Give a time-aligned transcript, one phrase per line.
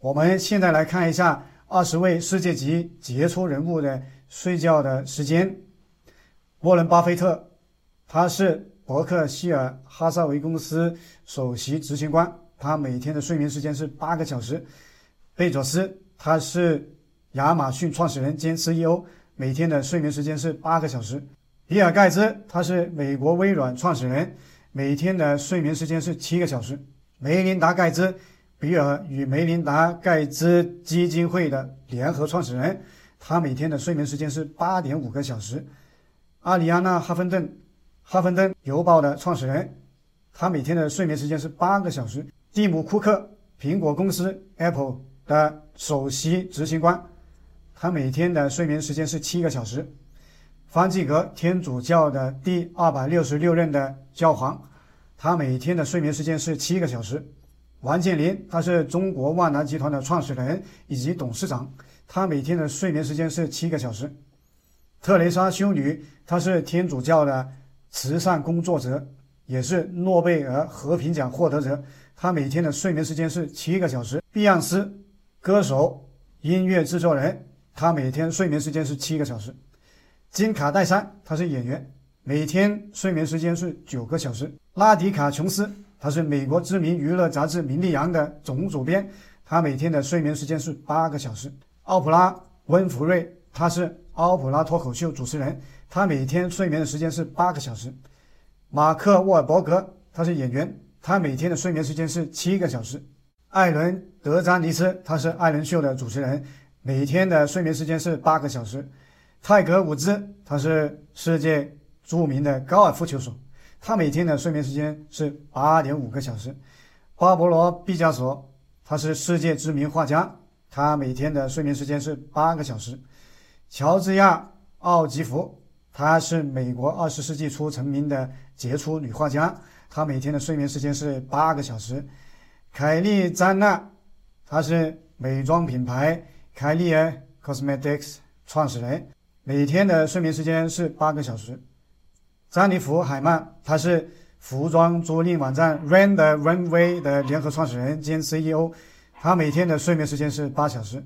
[0.00, 5.54] 我们现在来看一下二十位世界级杰出人物的睡觉的时间。
[6.60, 7.50] 沃伦·巴菲特，
[8.08, 14.64] 他是伯克希尔哈撒韦公司首席执行官，他每天的睡眠时间是八个小时。
[15.34, 16.90] 贝佐斯，他是
[17.32, 19.04] 亚马逊创始人兼 CEO，
[19.36, 21.22] 每天的睡眠时间是八个小时。
[21.66, 24.34] 比尔·盖茨，他是美国微软创始人，
[24.72, 26.82] 每天的睡眠时间是七个小时。
[27.18, 28.14] 梅琳达·盖茨，
[28.60, 32.78] 比尔与梅琳达·盖茨基金会的联合创始人，
[33.18, 35.64] 他每天的睡眠时间是八点五个小时。
[36.40, 37.58] 阿里安娜·哈芬顿，
[38.02, 39.74] 哈芬顿邮报的创始人，
[40.34, 42.26] 他每天的睡眠时间是八个小时。
[42.52, 47.02] 蒂姆·库克，苹果公司 Apple 的首席执行官，
[47.74, 49.90] 他每天的睡眠时间是七个小时。
[50.66, 54.62] 方济各，天主教的第二百六十六任的教皇，
[55.16, 57.26] 他每天的睡眠时间是七个小时。
[57.80, 61.72] 王健林，他是中国万达集团的创始人以及董事长，
[62.06, 64.14] 他每天的睡眠时间是七个小时。
[65.00, 67.48] 特蕾莎修女，她是天主教的
[67.88, 69.08] 慈善工作者，
[69.46, 71.82] 也是诺贝尔和平奖获得者，
[72.14, 74.22] 她每天的睡眠时间是七个小时。
[74.30, 74.92] 碧昂斯，
[75.40, 76.06] 歌手、
[76.42, 79.56] 音乐制作人，她每天睡眠时间是七个小时。
[80.30, 81.90] 金卡戴珊，她是演员，
[82.22, 84.52] 每天睡眠时间是九个小时。
[84.74, 89.06] 拉迪卡琼斯，他是美国知名娱乐杂志《名利扬》的总主编，
[89.44, 91.52] 他每天的睡眠时间是八个小时。
[91.82, 92.34] 奥普拉
[92.66, 97.94] 温弗瑞，他是奥普拉脱口秀主持人，他每天睡眠的时间是八个小时。
[98.70, 103.04] 马克沃尔伯格，他是演员，他每天的睡眠时间是七个小时。
[103.48, 106.42] 艾伦德詹尼斯，他是艾伦秀的主持人，
[106.80, 108.88] 每天的睡眠时间是八个小时。
[109.42, 113.34] 泰格伍兹，他是世界著名的高尔夫球手，
[113.80, 116.54] 他每天的睡眠时间是八点五个小时。
[117.16, 118.48] 巴勃罗·毕加索，
[118.84, 120.36] 他是世界知名画家，
[120.70, 122.98] 他每天的睡眠时间是八个小时。
[123.68, 124.36] 乔治亚·
[124.78, 129.54] 奥吉弗，她是美国二十世纪初成名的杰出女画家，
[129.88, 132.06] 她每天的睡眠时间是八个小时。
[132.72, 133.90] 凯莉·詹娜，
[134.46, 136.22] 她是美妆品牌
[136.54, 138.16] 凯莉儿 Cosmetics
[138.46, 139.08] 创始人。
[139.44, 141.60] 每天的睡眠时间是八个小时。
[142.50, 148.72] 詹妮弗·海曼，她是服装租赁网站 Rent the Runway 的联合创始人兼 CEO，
[149.14, 151.00] 她每天的睡眠时间是八小时。